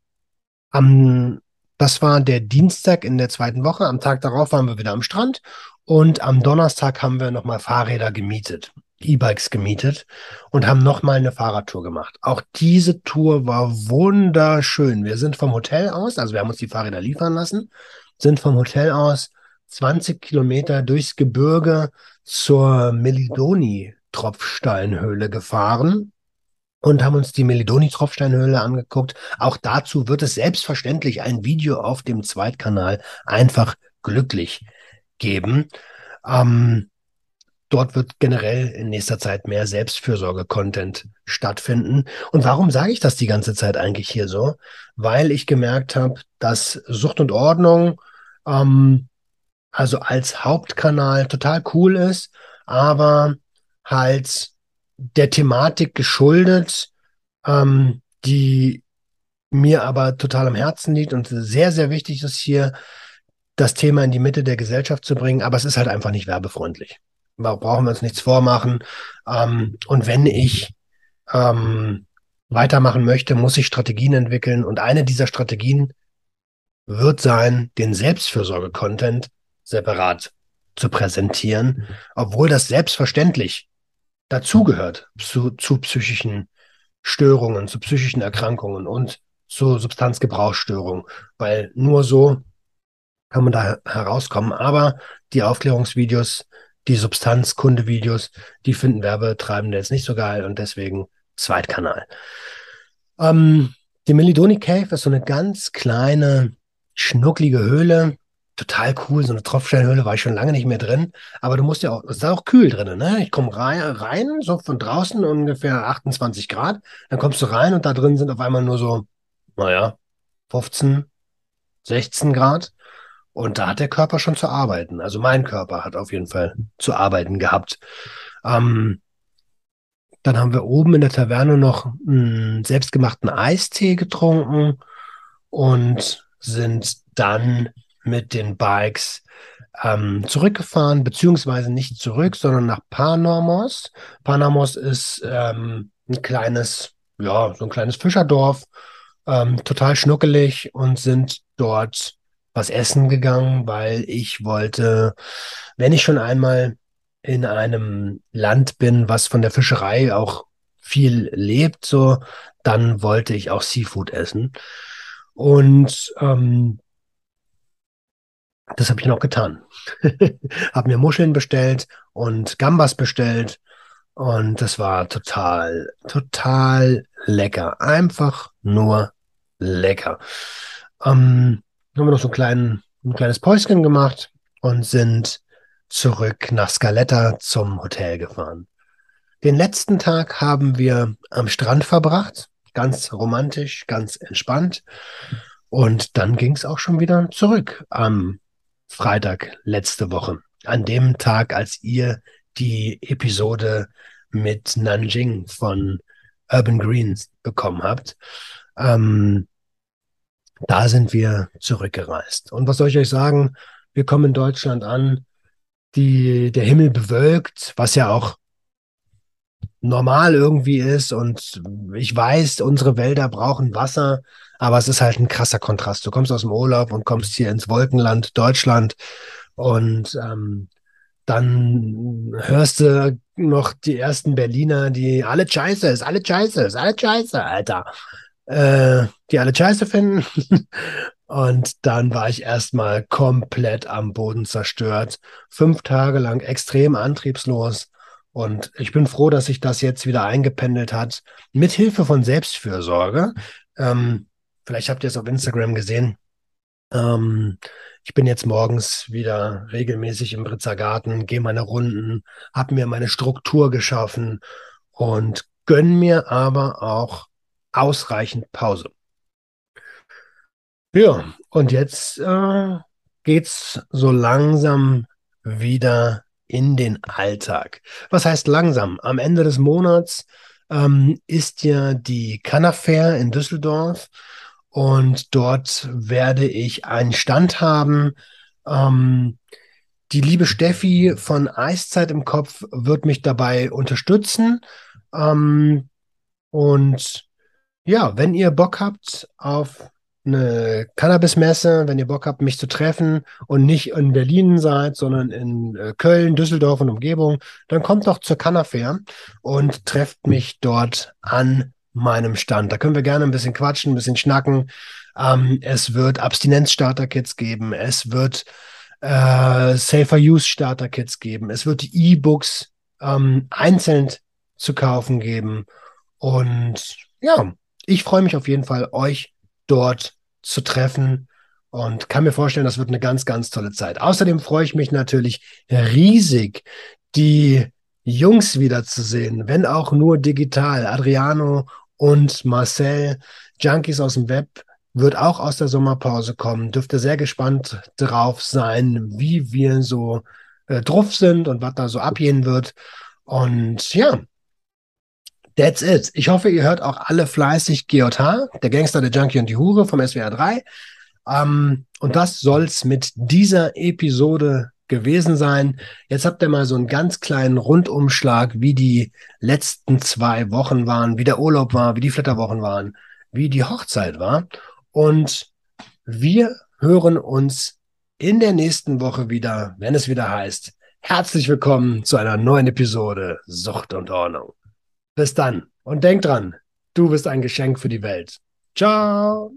[0.71, 1.41] am,
[1.77, 3.85] das war der Dienstag in der zweiten Woche.
[3.85, 5.43] Am Tag darauf waren wir wieder am Strand
[5.85, 10.07] und am Donnerstag haben wir nochmal Fahrräder gemietet, E-Bikes gemietet
[10.51, 12.17] und haben nochmal eine Fahrradtour gemacht.
[12.23, 15.05] Auch diese Tour war wunderschön.
[15.05, 17.71] Wir sind vom Hotel aus, also wir haben uns die Fahrräder liefern lassen,
[18.17, 19.31] sind vom Hotel aus
[19.67, 21.91] 20 Kilometer durchs Gebirge
[22.25, 22.93] zur
[24.13, 26.13] Melidoni-Tropfsteinhöhle gefahren
[26.81, 29.15] und haben uns die Melidoni-Tropfsteinhöhle angeguckt.
[29.39, 34.65] Auch dazu wird es selbstverständlich ein Video auf dem Zweitkanal einfach glücklich
[35.19, 35.69] geben.
[36.27, 36.91] Ähm,
[37.69, 42.07] dort wird generell in nächster Zeit mehr Selbstfürsorge-Content stattfinden.
[42.33, 44.57] Und warum sage ich das die ganze Zeit eigentlich hier so?
[44.97, 48.01] Weil ich gemerkt habe, dass Sucht und Ordnung
[48.47, 49.09] ähm,
[49.71, 52.33] also als Hauptkanal total cool ist,
[52.67, 53.37] aber
[53.91, 54.51] halt
[54.97, 56.91] der Thematik geschuldet,
[57.45, 58.83] ähm, die
[59.51, 62.73] mir aber total am Herzen liegt und sehr, sehr wichtig ist hier,
[63.57, 66.27] das Thema in die Mitte der Gesellschaft zu bringen, aber es ist halt einfach nicht
[66.27, 66.99] werbefreundlich.
[67.37, 68.83] Da brauchen wir uns nichts vormachen.
[69.27, 70.73] Ähm, und wenn ich
[71.33, 72.07] ähm,
[72.49, 74.65] weitermachen möchte, muss ich Strategien entwickeln.
[74.65, 75.93] Und eine dieser Strategien
[76.87, 79.29] wird sein, den Selbstfürsorge-Content
[79.63, 80.33] separat
[80.77, 83.70] zu präsentieren, obwohl das selbstverständlich
[84.31, 86.49] dazugehört zu, zu psychischen
[87.03, 91.05] Störungen, zu psychischen Erkrankungen und zu Substanzgebrauchsstörungen,
[91.37, 92.39] weil nur so
[93.29, 94.53] kann man da herauskommen.
[94.53, 94.99] Aber
[95.33, 96.47] die Aufklärungsvideos,
[96.89, 98.31] die Substanzkundevideos,
[98.67, 102.07] die finden Werbetreibende jetzt nicht so geil und deswegen Zweitkanal.
[103.19, 103.75] Ähm,
[104.07, 106.57] die Melidoni Cave ist so eine ganz kleine,
[106.95, 108.17] schnucklige Höhle,
[108.61, 109.25] total cool.
[109.25, 111.13] So eine Tropfsteinhöhle war ich schon lange nicht mehr drin.
[111.41, 113.23] Aber du musst ja auch, es ist auch kühl drin, ne?
[113.23, 116.81] Ich komme rein, rein, so von draußen ungefähr 28 Grad.
[117.09, 119.07] Dann kommst du rein und da drin sind auf einmal nur so,
[119.57, 119.97] naja,
[120.51, 121.05] 15,
[121.85, 122.73] 16 Grad.
[123.33, 125.01] Und da hat der Körper schon zu arbeiten.
[125.01, 127.79] Also mein Körper hat auf jeden Fall zu arbeiten gehabt.
[128.45, 129.01] Ähm,
[130.23, 134.79] dann haben wir oben in der Taverne noch einen selbstgemachten Eistee getrunken
[135.49, 137.71] und sind dann
[138.05, 139.23] mit den Bikes
[139.83, 143.93] ähm, zurückgefahren, beziehungsweise nicht zurück, sondern nach Panormos.
[144.25, 148.65] Panormos ist ähm, ein kleines, ja, so ein kleines Fischerdorf,
[149.27, 152.15] ähm, total schnuckelig und sind dort
[152.53, 155.15] was essen gegangen, weil ich wollte,
[155.77, 156.77] wenn ich schon einmal
[157.23, 160.47] in einem Land bin, was von der Fischerei auch
[160.81, 162.19] viel lebt, so,
[162.65, 164.53] dann wollte ich auch Seafood essen.
[165.35, 166.81] Und ähm,
[168.77, 169.63] das habe ich noch getan.
[170.73, 173.61] habe mir Muscheln bestellt und Gambas bestellt.
[174.15, 177.81] Und das war total, total lecker.
[177.81, 179.13] Einfach nur
[179.59, 180.19] lecker.
[181.05, 181.63] Ähm,
[181.97, 185.41] haben wir noch so einen kleinen, ein kleines Päuschen gemacht und sind
[185.89, 188.67] zurück nach Scaletta zum Hotel gefahren.
[189.43, 192.49] Den letzten Tag haben wir am Strand verbracht.
[192.75, 194.85] Ganz romantisch, ganz entspannt.
[195.71, 198.39] Und dann ging es auch schon wieder zurück am
[198.91, 200.41] Freitag letzte Woche.
[200.65, 202.21] An dem Tag, als ihr
[202.59, 203.89] die Episode
[204.31, 206.01] mit Nanjing von
[206.53, 208.17] Urban Greens bekommen habt.
[208.77, 209.47] Ähm,
[210.67, 212.53] da sind wir zurückgereist.
[212.53, 213.55] Und was soll ich euch sagen?
[213.95, 215.25] Wir kommen in Deutschland an,
[215.95, 218.37] die, der Himmel bewölkt, was ja auch
[219.81, 221.13] normal irgendwie ist.
[221.13, 221.63] Und
[221.95, 224.21] ich weiß, unsere Wälder brauchen Wasser,
[224.59, 226.05] aber es ist halt ein krasser Kontrast.
[226.07, 228.95] Du kommst aus dem Urlaub und kommst hier ins Wolkenland Deutschland
[229.55, 230.69] und ähm,
[231.27, 236.95] dann hörst du noch die ersten Berliner, die alle scheiße ist, alle scheiße ist, alle
[236.99, 237.85] scheiße, Alter.
[238.47, 240.27] Äh, die alle scheiße finden.
[241.27, 245.21] Und dann war ich erstmal komplett am Boden zerstört.
[245.49, 247.90] Fünf Tage lang extrem antriebslos.
[248.33, 251.23] Und ich bin froh, dass sich das jetzt wieder eingependelt hat.
[251.53, 253.35] Mit Hilfe von Selbstfürsorge.
[253.77, 254.27] Ähm,
[254.65, 256.17] vielleicht habt ihr es auf Instagram gesehen.
[256.93, 257.59] Ähm,
[258.05, 262.23] ich bin jetzt morgens wieder regelmäßig im Britzer Garten, gehe meine Runden,
[262.55, 264.41] habe mir meine Struktur geschaffen
[264.91, 267.29] und gönne mir aber auch
[267.73, 268.91] ausreichend Pause.
[270.93, 272.79] Ja, und jetzt äh,
[273.23, 275.07] geht's so langsam
[275.45, 277.83] wieder in den Alltag.
[278.11, 278.99] Was heißt langsam?
[279.03, 280.27] Am Ende des Monats
[280.71, 284.09] ähm, ist ja die Canafair in Düsseldorf
[284.69, 288.13] und dort werde ich einen Stand haben.
[288.67, 289.39] Ähm,
[290.13, 294.61] die liebe Steffi von Eiszeit im Kopf wird mich dabei unterstützen.
[295.15, 295.89] Ähm,
[296.51, 297.25] und
[297.85, 299.91] ja, wenn ihr Bock habt auf
[300.25, 305.31] eine Cannabis-Messe, wenn ihr Bock habt, mich zu treffen und nicht in Berlin seid, sondern
[305.31, 309.01] in äh, Köln, Düsseldorf und Umgebung, dann kommt doch zur Cannafair
[309.41, 312.71] und trefft mich dort an meinem Stand.
[312.71, 314.71] Da können wir gerne ein bisschen quatschen, ein bisschen schnacken.
[315.17, 317.73] Ähm, es wird Abstinenz-Starter-Kits geben.
[317.73, 318.45] Es wird
[319.01, 321.51] äh, Safer Use Starter-Kits geben.
[321.51, 324.11] Es wird E-Books ähm, einzeln
[324.57, 325.67] zu kaufen geben.
[326.19, 327.53] Und ja,
[327.87, 329.33] ich freue mich auf jeden Fall, euch
[329.71, 331.29] dort zu treffen
[331.71, 334.01] und kann mir vorstellen, das wird eine ganz, ganz tolle Zeit.
[334.01, 336.65] Außerdem freue ich mich natürlich riesig,
[337.15, 337.67] die
[338.03, 340.87] Jungs wiederzusehen, wenn auch nur digital.
[340.87, 341.67] Adriano
[341.97, 343.19] und Marcel,
[343.61, 344.49] Junkies aus dem Web,
[344.95, 346.73] wird auch aus der Sommerpause kommen.
[346.73, 350.23] Dürfte sehr gespannt drauf sein, wie wir so
[350.67, 352.75] äh, drauf sind und was da so abgehen wird.
[353.25, 354.19] Und ja,
[355.61, 356.11] that's it.
[356.15, 359.85] Ich hoffe, ihr hört auch alle fleißig GJH, der Gangster, der Junkie und die Hure
[359.85, 360.65] vom SWR 3.
[361.29, 365.79] Ähm, und das soll's mit dieser Episode gewesen sein.
[366.09, 371.19] Jetzt habt ihr mal so einen ganz kleinen Rundumschlag, wie die letzten zwei Wochen waren,
[371.19, 372.97] wie der Urlaub war, wie die Flitterwochen waren,
[373.31, 374.49] wie die Hochzeit war.
[374.93, 375.47] Und
[376.07, 377.79] wir hören uns
[378.19, 383.39] in der nächsten Woche wieder, wenn es wieder heißt, herzlich willkommen zu einer neuen Episode
[383.47, 384.55] Sucht und Ordnung.
[385.21, 386.55] Bis dann und denk dran,
[386.95, 388.39] du bist ein Geschenk für die Welt.
[388.75, 389.53] Ciao.